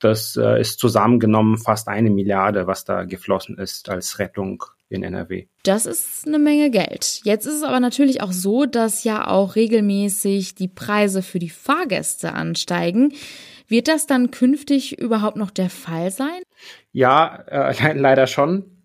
das 0.01 0.37
äh, 0.37 0.61
ist 0.61 0.81
zusammengenommen 0.81 1.59
fast 1.59 1.89
eine 1.89 2.11
Milliarde, 2.11 2.67
was 2.67 2.85
da 2.85 3.05
geflossen 3.05 3.57
ist 3.57 3.89
als 3.89 4.19
Rettung 4.19 4.65
in 4.89 5.03
NRW. 5.03 5.47
Das 5.63 5.87
ist 5.87 6.27
eine 6.27 6.39
Menge 6.39 6.71
Geld. 6.71 7.21
Jetzt 7.25 7.47
ist 7.47 7.55
es 7.55 7.63
aber 7.63 7.81
natürlich 7.81 8.21
auch 8.21 8.33
so, 8.33 8.67
dass 8.67 9.05
ja 9.05 9.29
auch 9.29 9.55
regelmäßig 9.57 10.55
die 10.55 10.69
Preise 10.69 11.23
für 11.23 11.39
die 11.39 11.51
Fahrgäste 11.51 12.33
ansteigen. 12.33 13.13
Wird 13.69 13.89
das 13.89 14.07
dann 14.07 14.31
künftig 14.33 14.99
überhaupt 14.99 15.37
noch 15.37 15.51
der 15.51 15.71
Fall 15.71 16.11
sein? 16.11 16.43
Ja, 16.93 17.45
äh, 17.47 17.93
leider 17.99 18.27
schon. 18.27 18.76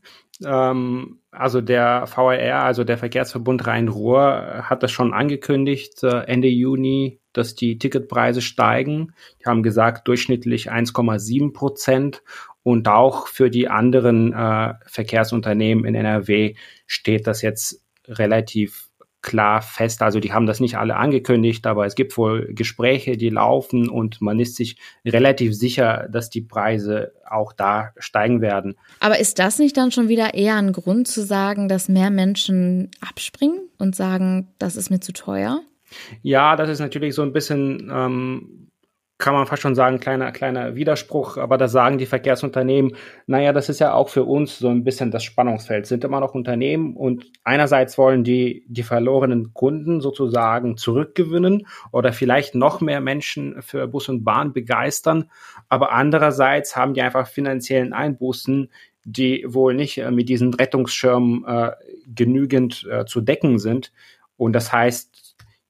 Ähm, 0.46 1.20
also 1.32 1.62
der 1.62 2.08
VRR, 2.08 2.64
also 2.64 2.84
der 2.84 2.98
Verkehrsverbund 2.98 3.66
Rhein-Ruhr, 3.66 4.64
hat 4.64 4.84
das 4.84 4.92
schon 4.92 5.14
angekündigt, 5.14 6.04
äh, 6.04 6.24
Ende 6.24 6.48
Juni, 6.48 7.20
dass 7.34 7.56
die 7.56 7.78
Ticketpreise 7.78 8.42
steigen. 8.42 9.14
Die 9.40 9.46
haben 9.46 9.64
gesagt, 9.64 10.08
durchschnittlich 10.08 10.72
1,7 10.72 11.54
Prozent. 11.54 12.24
Und 12.64 12.88
auch 12.88 13.28
für 13.28 13.50
die 13.50 13.70
anderen 13.70 14.34
äh, 14.34 14.74
Verkehrsunternehmen 14.86 15.86
in 15.86 15.96
NRW 15.96 16.56
steht 16.86 17.26
das 17.26 17.42
jetzt 17.42 17.84
relativ 18.08 18.91
klar 19.22 19.62
fest. 19.62 20.02
Also 20.02 20.20
die 20.20 20.34
haben 20.34 20.46
das 20.46 20.60
nicht 20.60 20.78
alle 20.78 20.96
angekündigt, 20.96 21.68
aber 21.68 21.86
es 21.86 21.96
gibt 21.96 22.18
wohl 22.18 22.54
Gespräche, 22.54 23.18
die 23.18 23.30
laufen 23.30 23.90
und 23.90 24.22
man 24.22 24.40
ist 24.40 24.56
sich 24.56 24.78
relativ 25.06 25.56
sicher, 25.56 26.08
dass 26.12 26.30
die 26.30 26.42
Preise 26.42 27.14
auch 27.30 27.54
da 27.54 27.92
steigen 27.98 28.42
werden. 28.42 28.76
Aber 29.00 29.20
ist 29.20 29.40
das 29.40 29.60
nicht 29.60 29.78
dann 29.78 29.92
schon 29.92 30.10
wieder 30.10 30.34
eher 30.34 30.56
ein 30.56 30.74
Grund 30.74 31.08
zu 31.08 31.24
sagen, 31.24 31.68
dass 31.68 31.88
mehr 31.88 32.10
Menschen 32.10 32.90
abspringen 33.00 33.70
und 33.78 33.96
sagen, 33.96 34.54
das 34.58 34.76
ist 34.76 34.90
mir 34.90 35.00
zu 35.00 35.14
teuer? 35.14 35.62
Ja, 36.22 36.56
das 36.56 36.70
ist 36.70 36.80
natürlich 36.80 37.16
so 37.16 37.22
ein 37.22 37.34
bisschen 37.34 37.92
ähm, 37.94 38.71
kann 39.22 39.34
man 39.34 39.46
fast 39.46 39.62
schon 39.62 39.76
sagen, 39.76 40.00
kleiner, 40.00 40.32
kleiner 40.32 40.76
Widerspruch, 40.76 41.38
aber 41.38 41.58
da 41.58 41.68
sagen 41.68 41.98
die 41.98 42.06
Verkehrsunternehmen, 42.06 42.96
naja, 43.28 43.54
das 43.54 43.70
ist 43.70 43.80
ja 43.80 43.94
auch 43.94 44.10
für 44.10 44.26
uns 44.26 44.58
so 44.60 44.68
ein 44.68 44.84
bisschen 44.84 45.12
das 45.12 45.24
Spannungsfeld, 45.24 45.86
sind 45.86 46.04
immer 46.04 46.20
noch 46.20 46.34
Unternehmen 46.34 46.98
und 46.98 47.32
einerseits 47.44 47.98
wollen 47.98 48.24
die 48.24 48.66
die 48.68 48.84
verlorenen 48.84 49.54
Kunden 49.54 50.02
sozusagen 50.02 50.76
zurückgewinnen 50.76 51.68
oder 51.92 52.12
vielleicht 52.12 52.56
noch 52.56 52.82
mehr 52.82 53.00
Menschen 53.00 53.62
für 53.62 53.88
Bus 53.88 54.10
und 54.10 54.24
Bahn 54.26 54.52
begeistern, 54.52 55.30
aber 55.70 55.94
andererseits 55.94 56.76
haben 56.76 56.94
die 56.94 57.02
einfach 57.02 57.28
finanziellen 57.28 57.94
Einbußen, 57.94 58.70
die 59.04 59.46
wohl 59.48 59.74
nicht 59.74 60.00
äh, 60.00 60.12
mit 60.12 60.30
diesen 60.30 60.54
Rettungsschirmen 60.54 61.46
äh, 61.46 61.72
genügend 62.08 62.88
äh, 62.90 63.06
zu 63.06 63.22
decken 63.22 63.60
sind. 63.60 63.92
Und 64.38 64.54
das 64.54 64.74
heißt, 64.74 65.21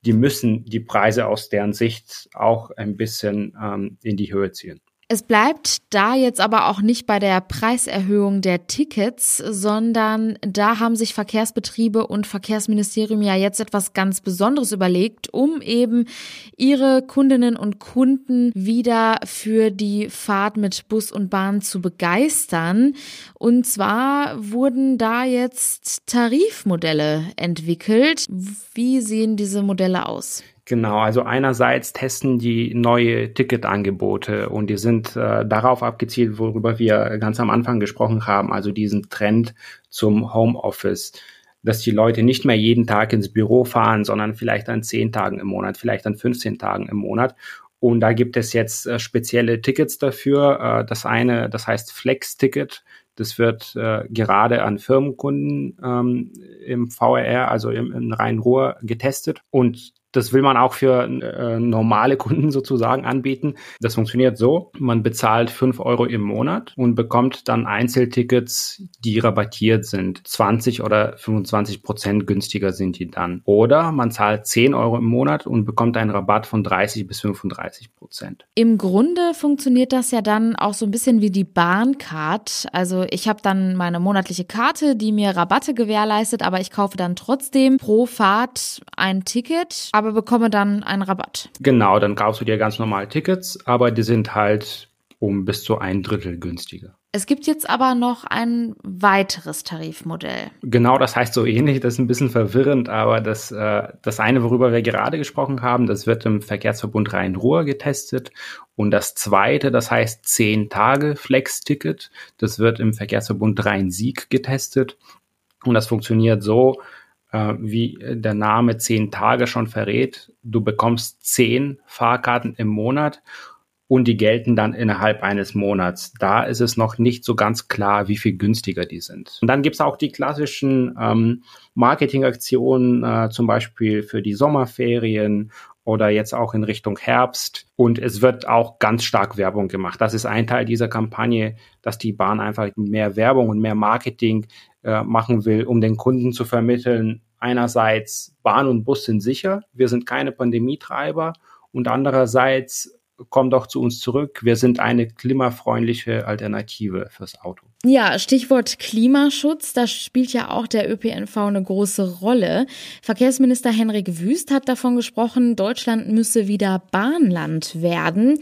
die 0.05 0.13
müssen 0.13 0.65
die 0.65 0.79
Preise 0.79 1.27
aus 1.27 1.49
deren 1.49 1.73
Sicht 1.73 2.29
auch 2.33 2.71
ein 2.71 2.97
bisschen 2.97 3.55
ähm, 3.61 3.97
in 4.01 4.17
die 4.17 4.33
Höhe 4.33 4.51
ziehen. 4.51 4.81
Es 5.13 5.23
bleibt 5.23 5.79
da 5.89 6.15
jetzt 6.15 6.39
aber 6.39 6.69
auch 6.69 6.79
nicht 6.79 7.05
bei 7.05 7.19
der 7.19 7.41
Preiserhöhung 7.41 8.39
der 8.39 8.67
Tickets, 8.67 9.35
sondern 9.45 10.39
da 10.39 10.79
haben 10.79 10.95
sich 10.95 11.13
Verkehrsbetriebe 11.13 12.07
und 12.07 12.27
Verkehrsministerium 12.27 13.21
ja 13.21 13.35
jetzt 13.35 13.59
etwas 13.59 13.91
ganz 13.91 14.21
Besonderes 14.21 14.71
überlegt, 14.71 15.27
um 15.33 15.61
eben 15.61 16.05
ihre 16.55 17.01
Kundinnen 17.01 17.57
und 17.57 17.79
Kunden 17.79 18.53
wieder 18.55 19.19
für 19.25 19.69
die 19.69 20.09
Fahrt 20.09 20.55
mit 20.55 20.87
Bus 20.87 21.11
und 21.11 21.29
Bahn 21.29 21.61
zu 21.61 21.81
begeistern. 21.81 22.93
Und 23.33 23.67
zwar 23.67 24.35
wurden 24.37 24.97
da 24.97 25.25
jetzt 25.25 26.07
Tarifmodelle 26.07 27.25
entwickelt. 27.35 28.27
Wie 28.29 29.01
sehen 29.01 29.35
diese 29.35 29.61
Modelle 29.61 30.05
aus? 30.05 30.41
Genau, 30.71 30.99
also 30.99 31.23
einerseits 31.23 31.91
testen 31.91 32.39
die 32.39 32.73
neue 32.73 33.33
Ticketangebote 33.33 34.47
und 34.47 34.67
die 34.69 34.77
sind 34.77 35.17
äh, 35.17 35.45
darauf 35.45 35.83
abgezielt, 35.83 36.39
worüber 36.39 36.79
wir 36.79 37.17
ganz 37.17 37.41
am 37.41 37.49
Anfang 37.49 37.81
gesprochen 37.81 38.25
haben, 38.25 38.53
also 38.53 38.71
diesen 38.71 39.09
Trend 39.09 39.53
zum 39.89 40.33
Homeoffice. 40.33 41.11
dass 41.61 41.81
die 41.81 41.91
Leute 41.91 42.23
nicht 42.23 42.45
mehr 42.45 42.55
jeden 42.55 42.87
Tag 42.87 43.11
ins 43.11 43.33
Büro 43.33 43.65
fahren, 43.65 44.05
sondern 44.05 44.33
vielleicht 44.33 44.69
an 44.69 44.81
zehn 44.81 45.11
Tagen 45.11 45.41
im 45.41 45.47
Monat, 45.47 45.77
vielleicht 45.77 46.07
an 46.07 46.15
15 46.15 46.57
Tagen 46.57 46.87
im 46.87 46.95
Monat. 46.95 47.35
Und 47.79 47.99
da 47.99 48.13
gibt 48.13 48.37
es 48.37 48.53
jetzt 48.53 48.87
äh, 48.87 48.97
spezielle 48.97 49.59
Tickets 49.61 49.97
dafür. 49.97 50.83
Äh, 50.83 50.85
das 50.85 51.05
eine, 51.05 51.49
das 51.49 51.67
heißt 51.67 51.91
Flex-Ticket. 51.91 52.85
Das 53.15 53.37
wird 53.37 53.75
äh, 53.75 54.05
gerade 54.09 54.63
an 54.63 54.79
Firmenkunden 54.79 55.77
ähm, 55.83 56.31
im 56.65 56.89
VRR, 56.89 57.51
also 57.51 57.71
im, 57.71 57.91
im 57.91 58.13
Rhein-Ruhr, 58.13 58.77
getestet. 58.81 59.41
Und 59.49 59.93
das 60.11 60.33
will 60.33 60.41
man 60.41 60.57
auch 60.57 60.73
für 60.73 61.03
äh, 61.03 61.59
normale 61.59 62.17
Kunden 62.17 62.51
sozusagen 62.51 63.05
anbieten. 63.05 63.55
Das 63.79 63.95
funktioniert 63.95 64.37
so. 64.37 64.71
Man 64.77 65.03
bezahlt 65.03 65.49
fünf 65.49 65.79
Euro 65.79 66.05
im 66.05 66.21
Monat 66.21 66.73
und 66.75 66.95
bekommt 66.95 67.47
dann 67.47 67.65
Einzeltickets, 67.65 68.83
die 69.03 69.19
rabattiert 69.19 69.85
sind. 69.85 70.27
20 70.27 70.83
oder 70.83 71.17
25 71.17 71.83
Prozent 71.83 72.27
günstiger 72.27 72.71
sind 72.71 72.99
die 72.99 73.09
dann. 73.09 73.41
Oder 73.45 73.91
man 73.91 74.11
zahlt 74.11 74.45
10 74.45 74.73
Euro 74.73 74.97
im 74.97 75.05
Monat 75.05 75.47
und 75.47 75.65
bekommt 75.65 75.97
einen 75.97 76.11
Rabatt 76.11 76.45
von 76.45 76.63
30 76.63 77.07
bis 77.07 77.21
35 77.21 77.95
Prozent. 77.95 78.45
Im 78.55 78.77
Grunde 78.77 79.33
funktioniert 79.33 79.93
das 79.93 80.11
ja 80.11 80.21
dann 80.21 80.55
auch 80.55 80.73
so 80.73 80.85
ein 80.85 80.91
bisschen 80.91 81.21
wie 81.21 81.31
die 81.31 81.43
Bahncard. 81.43 82.67
Also 82.73 83.05
ich 83.09 83.27
habe 83.27 83.39
dann 83.41 83.75
meine 83.75 83.99
monatliche 83.99 84.45
Karte, 84.45 84.95
die 84.95 85.11
mir 85.11 85.35
Rabatte 85.35 85.73
gewährleistet, 85.73 86.43
aber 86.43 86.59
ich 86.59 86.71
kaufe 86.71 86.97
dann 86.97 87.15
trotzdem 87.15 87.77
pro 87.77 88.05
Fahrt 88.05 88.81
ein 88.95 89.23
Ticket 89.25 89.89
aber 90.00 90.00
bekomme 90.01 90.49
dann 90.49 90.83
einen 90.83 91.01
Rabatt. 91.03 91.49
Genau, 91.59 91.99
dann 91.99 92.15
kaufst 92.15 92.41
du 92.41 92.45
dir 92.45 92.57
ganz 92.57 92.79
normal 92.79 93.07
Tickets, 93.07 93.65
aber 93.65 93.91
die 93.91 94.03
sind 94.03 94.35
halt 94.35 94.89
um 95.21 95.45
bis 95.45 95.63
zu 95.63 95.77
ein 95.77 96.01
Drittel 96.01 96.39
günstiger. 96.39 96.95
Es 97.13 97.27
gibt 97.27 97.45
jetzt 97.45 97.69
aber 97.69 97.93
noch 97.93 98.23
ein 98.23 98.73
weiteres 98.83 99.63
Tarifmodell. 99.63 100.49
Genau, 100.63 100.97
das 100.97 101.15
heißt 101.15 101.33
so 101.33 101.45
ähnlich, 101.45 101.79
das 101.81 101.93
ist 101.93 101.99
ein 101.99 102.07
bisschen 102.07 102.29
verwirrend, 102.29 102.89
aber 102.89 103.21
das, 103.21 103.51
äh, 103.51 103.89
das 104.01 104.19
eine, 104.19 104.41
worüber 104.43 104.71
wir 104.71 104.81
gerade 104.81 105.17
gesprochen 105.19 105.61
haben, 105.61 105.85
das 105.85 106.07
wird 106.07 106.25
im 106.25 106.41
Verkehrsverbund 106.41 107.13
Rhein-Ruhr 107.13 107.65
getestet. 107.65 108.31
Und 108.75 108.91
das 108.91 109.13
zweite, 109.13 109.71
das 109.71 109.91
heißt 109.91 110.25
10 110.25 110.69
Tage 110.69 111.15
Flex-Ticket, 111.15 112.09
das 112.37 112.57
wird 112.57 112.79
im 112.79 112.93
Verkehrsverbund 112.93 113.63
Rhein-Sieg 113.63 114.29
getestet. 114.31 114.97
Und 115.65 115.75
das 115.75 115.85
funktioniert 115.85 116.41
so, 116.41 116.81
wie 117.31 117.97
der 118.01 118.33
Name 118.33 118.77
zehn 118.77 119.09
Tage 119.09 119.47
schon 119.47 119.67
verrät. 119.67 120.33
Du 120.43 120.61
bekommst 120.61 121.23
zehn 121.25 121.79
Fahrkarten 121.85 122.55
im 122.55 122.67
Monat 122.67 123.21
und 123.91 124.05
die 124.07 124.15
gelten 124.15 124.55
dann 124.55 124.73
innerhalb 124.73 125.21
eines 125.21 125.53
Monats. 125.53 126.13
Da 126.17 126.43
ist 126.43 126.61
es 126.61 126.77
noch 126.77 126.97
nicht 126.97 127.25
so 127.25 127.35
ganz 127.35 127.67
klar, 127.67 128.07
wie 128.07 128.15
viel 128.15 128.37
günstiger 128.37 128.85
die 128.85 129.01
sind. 129.01 129.37
Und 129.41 129.49
dann 129.49 129.63
gibt's 129.63 129.81
auch 129.81 129.97
die 129.97 130.13
klassischen 130.13 130.95
ähm, 130.97 131.43
Marketingaktionen, 131.73 133.03
äh, 133.03 133.29
zum 133.31 133.47
Beispiel 133.47 134.01
für 134.03 134.21
die 134.21 134.33
Sommerferien 134.33 135.51
oder 135.83 136.07
jetzt 136.07 136.33
auch 136.33 136.53
in 136.53 136.63
Richtung 136.63 136.97
Herbst. 136.97 137.67
Und 137.75 137.99
es 137.99 138.21
wird 138.21 138.47
auch 138.47 138.79
ganz 138.79 139.03
stark 139.03 139.35
Werbung 139.35 139.67
gemacht. 139.67 139.99
Das 139.99 140.13
ist 140.13 140.25
ein 140.25 140.47
Teil 140.47 140.63
dieser 140.63 140.87
Kampagne, 140.87 141.57
dass 141.81 141.97
die 141.97 142.13
Bahn 142.13 142.39
einfach 142.39 142.69
mehr 142.77 143.17
Werbung 143.17 143.49
und 143.49 143.59
mehr 143.59 143.75
Marketing 143.75 144.47
äh, 144.83 145.03
machen 145.03 145.45
will, 145.45 145.63
um 145.65 145.81
den 145.81 145.97
Kunden 145.97 146.33
zu 146.33 146.45
vermitteln, 146.45 147.21
einerseits 147.39 148.35
Bahn 148.43 148.67
und 148.67 148.83
Bus 148.83 149.05
sind 149.05 149.21
sicher, 149.21 149.61
wir 149.73 149.87
sind 149.87 150.05
keine 150.05 150.31
Pandemietreiber 150.31 151.33
und 151.71 151.87
andererseits 151.87 152.99
komm 153.29 153.49
doch 153.49 153.67
zu 153.67 153.81
uns 153.81 153.99
zurück. 153.99 154.41
Wir 154.43 154.55
sind 154.55 154.79
eine 154.79 155.07
klimafreundliche 155.07 156.27
Alternative 156.27 157.07
fürs 157.11 157.39
Auto. 157.41 157.65
Ja, 157.83 158.19
Stichwort 158.19 158.77
Klimaschutz, 158.77 159.73
da 159.73 159.87
spielt 159.87 160.33
ja 160.33 160.51
auch 160.51 160.67
der 160.67 160.91
ÖPNV 160.91 161.35
eine 161.37 161.63
große 161.63 162.19
Rolle. 162.19 162.67
Verkehrsminister 163.01 163.71
Henrik 163.71 164.19
Wüst 164.19 164.51
hat 164.51 164.69
davon 164.69 164.95
gesprochen, 164.95 165.55
Deutschland 165.55 166.07
müsse 166.07 166.47
wieder 166.47 166.83
Bahnland 166.91 167.81
werden. 167.81 168.37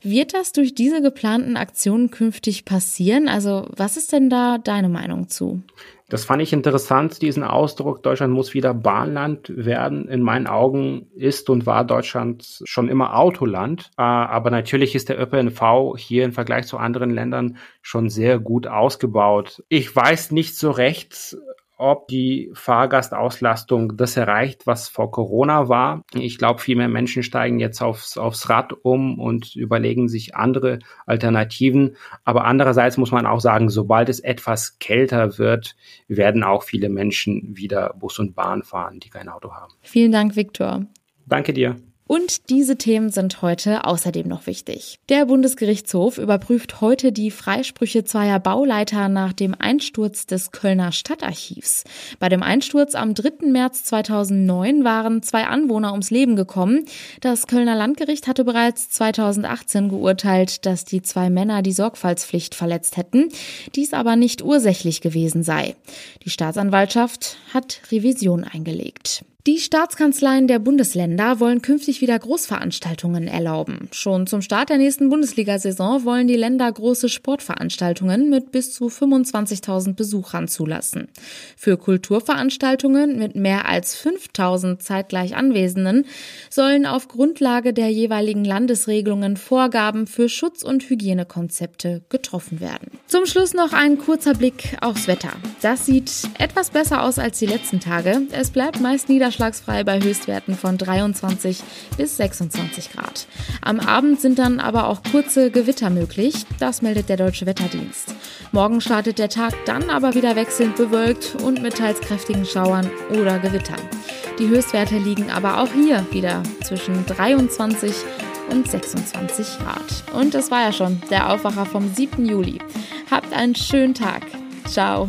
Wird 0.00 0.32
das 0.32 0.52
durch 0.52 0.74
diese 0.74 1.02
geplanten 1.02 1.58
Aktionen 1.58 2.10
künftig 2.10 2.64
passieren? 2.64 3.28
Also 3.28 3.66
was 3.76 3.98
ist 3.98 4.12
denn 4.12 4.30
da 4.30 4.56
deine 4.56 4.88
Meinung 4.88 5.28
zu? 5.28 5.62
Das 6.10 6.24
fand 6.24 6.40
ich 6.40 6.54
interessant, 6.54 7.20
diesen 7.20 7.44
Ausdruck, 7.44 8.02
Deutschland 8.02 8.32
muss 8.32 8.54
wieder 8.54 8.72
Bahnland 8.72 9.52
werden. 9.54 10.08
In 10.08 10.22
meinen 10.22 10.46
Augen 10.46 11.08
ist 11.14 11.50
und 11.50 11.66
war 11.66 11.84
Deutschland 11.84 12.62
schon 12.64 12.88
immer 12.88 13.18
Autoland. 13.18 13.90
Äh, 13.98 14.02
aber 14.02 14.50
natürlich 14.50 14.94
ist 14.94 15.10
der 15.10 15.20
ÖPNV 15.20 15.96
hier 15.98 16.24
im 16.24 16.32
Vergleich 16.32 16.66
zu 16.66 16.78
anderen 16.78 17.10
Ländern 17.10 17.58
schon 17.82 18.08
sehr 18.08 18.38
gut 18.38 18.66
ausgebaut. 18.66 19.62
Ich 19.68 19.94
weiß 19.94 20.30
nicht 20.30 20.56
so 20.56 20.70
recht, 20.70 21.36
ob 21.78 22.08
die 22.08 22.50
Fahrgastauslastung 22.54 23.96
das 23.96 24.16
erreicht, 24.16 24.66
was 24.66 24.88
vor 24.88 25.12
Corona 25.12 25.68
war. 25.68 26.02
Ich 26.12 26.36
glaube, 26.36 26.60
viel 26.60 26.76
mehr 26.76 26.88
Menschen 26.88 27.22
steigen 27.22 27.60
jetzt 27.60 27.80
aufs, 27.80 28.18
aufs 28.18 28.50
Rad 28.50 28.72
um 28.82 29.18
und 29.18 29.54
überlegen 29.54 30.08
sich 30.08 30.34
andere 30.34 30.80
Alternativen. 31.06 31.96
Aber 32.24 32.44
andererseits 32.44 32.96
muss 32.96 33.12
man 33.12 33.26
auch 33.26 33.40
sagen, 33.40 33.70
sobald 33.70 34.08
es 34.08 34.18
etwas 34.18 34.80
kälter 34.80 35.38
wird, 35.38 35.76
werden 36.08 36.42
auch 36.42 36.64
viele 36.64 36.88
Menschen 36.88 37.56
wieder 37.56 37.94
Bus 37.98 38.18
und 38.18 38.34
Bahn 38.34 38.64
fahren, 38.64 38.98
die 38.98 39.08
kein 39.08 39.28
Auto 39.28 39.52
haben. 39.54 39.72
Vielen 39.80 40.10
Dank, 40.10 40.34
Viktor. 40.34 40.84
Danke 41.26 41.52
dir. 41.52 41.76
Und 42.08 42.48
diese 42.48 42.78
Themen 42.78 43.10
sind 43.10 43.42
heute 43.42 43.84
außerdem 43.84 44.26
noch 44.26 44.46
wichtig. 44.46 44.98
Der 45.10 45.26
Bundesgerichtshof 45.26 46.16
überprüft 46.16 46.80
heute 46.80 47.12
die 47.12 47.30
Freisprüche 47.30 48.02
zweier 48.02 48.40
Bauleiter 48.40 49.10
nach 49.10 49.34
dem 49.34 49.54
Einsturz 49.56 50.24
des 50.24 50.50
Kölner 50.50 50.90
Stadtarchivs. 50.90 51.84
Bei 52.18 52.30
dem 52.30 52.42
Einsturz 52.42 52.94
am 52.94 53.12
3. 53.12 53.46
März 53.50 53.84
2009 53.84 54.84
waren 54.84 55.22
zwei 55.22 55.44
Anwohner 55.44 55.92
ums 55.92 56.10
Leben 56.10 56.34
gekommen. 56.34 56.86
Das 57.20 57.46
Kölner 57.46 57.76
Landgericht 57.76 58.26
hatte 58.26 58.42
bereits 58.42 58.88
2018 58.88 59.90
geurteilt, 59.90 60.64
dass 60.64 60.86
die 60.86 61.02
zwei 61.02 61.28
Männer 61.28 61.60
die 61.60 61.72
Sorgfaltspflicht 61.72 62.54
verletzt 62.54 62.96
hätten, 62.96 63.28
dies 63.74 63.92
aber 63.92 64.16
nicht 64.16 64.42
ursächlich 64.42 65.02
gewesen 65.02 65.42
sei. 65.42 65.76
Die 66.24 66.30
Staatsanwaltschaft 66.30 67.36
hat 67.52 67.82
Revision 67.92 68.44
eingelegt. 68.44 69.26
Die 69.48 69.60
Staatskanzleien 69.60 70.46
der 70.46 70.58
Bundesländer 70.58 71.40
wollen 71.40 71.62
künftig 71.62 72.02
wieder 72.02 72.18
Großveranstaltungen 72.18 73.28
erlauben. 73.28 73.88
Schon 73.92 74.26
zum 74.26 74.42
Start 74.42 74.68
der 74.68 74.76
nächsten 74.76 75.08
Bundesliga-Saison 75.08 76.04
wollen 76.04 76.28
die 76.28 76.36
Länder 76.36 76.70
große 76.70 77.08
Sportveranstaltungen 77.08 78.28
mit 78.28 78.52
bis 78.52 78.74
zu 78.74 78.88
25.000 78.88 79.94
Besuchern 79.94 80.48
zulassen. 80.48 81.08
Für 81.56 81.78
Kulturveranstaltungen 81.78 83.18
mit 83.18 83.36
mehr 83.36 83.66
als 83.66 83.96
5.000 83.96 84.80
zeitgleich 84.80 85.34
Anwesenden 85.34 86.04
sollen 86.50 86.84
auf 86.84 87.08
Grundlage 87.08 87.72
der 87.72 87.88
jeweiligen 87.88 88.44
Landesregelungen 88.44 89.38
Vorgaben 89.38 90.06
für 90.06 90.28
Schutz- 90.28 90.62
und 90.62 90.90
Hygienekonzepte 90.90 92.02
getroffen 92.10 92.60
werden. 92.60 92.98
Zum 93.06 93.24
Schluss 93.24 93.54
noch 93.54 93.72
ein 93.72 93.96
kurzer 93.96 94.34
Blick 94.34 94.76
aufs 94.82 95.08
Wetter. 95.08 95.32
Das 95.62 95.86
sieht 95.86 96.12
etwas 96.38 96.68
besser 96.68 97.02
aus 97.02 97.18
als 97.18 97.38
die 97.38 97.46
letzten 97.46 97.80
Tage. 97.80 98.26
Es 98.30 98.50
bleibt 98.50 98.82
meist 98.82 99.08
niederschlagsfrei 99.08 99.37
niederschlagsfrei 99.38 99.84
bei 99.84 100.00
Höchstwerten 100.00 100.56
von 100.56 100.78
23 100.78 101.62
bis 101.96 102.16
26 102.16 102.92
Grad. 102.92 103.26
Am 103.62 103.78
Abend 103.80 104.20
sind 104.20 104.38
dann 104.38 104.60
aber 104.60 104.88
auch 104.88 105.02
kurze 105.10 105.50
Gewitter 105.50 105.90
möglich, 105.90 106.44
das 106.58 106.82
meldet 106.82 107.08
der 107.08 107.16
Deutsche 107.16 107.46
Wetterdienst. 107.46 108.14
Morgen 108.52 108.80
startet 108.80 109.18
der 109.18 109.28
Tag 109.28 109.54
dann 109.64 109.90
aber 109.90 110.14
wieder 110.14 110.34
wechselnd 110.34 110.76
bewölkt 110.76 111.36
und 111.42 111.62
mit 111.62 111.76
teils 111.76 112.00
kräftigen 112.00 112.44
Schauern 112.44 112.90
oder 113.10 113.38
Gewittern. 113.38 113.80
Die 114.38 114.48
Höchstwerte 114.48 114.98
liegen 114.98 115.30
aber 115.30 115.62
auch 115.62 115.72
hier 115.72 116.04
wieder 116.10 116.42
zwischen 116.64 117.06
23 117.06 117.94
und 118.50 118.68
26 118.68 119.58
Grad. 119.58 120.14
Und 120.18 120.34
das 120.34 120.50
war 120.50 120.62
ja 120.62 120.72
schon 120.72 121.00
der 121.10 121.30
Aufwacher 121.32 121.66
vom 121.66 121.92
7. 121.94 122.24
Juli. 122.24 122.58
Habt 123.10 123.32
einen 123.32 123.54
schönen 123.54 123.94
Tag. 123.94 124.22
Ciao. 124.66 125.08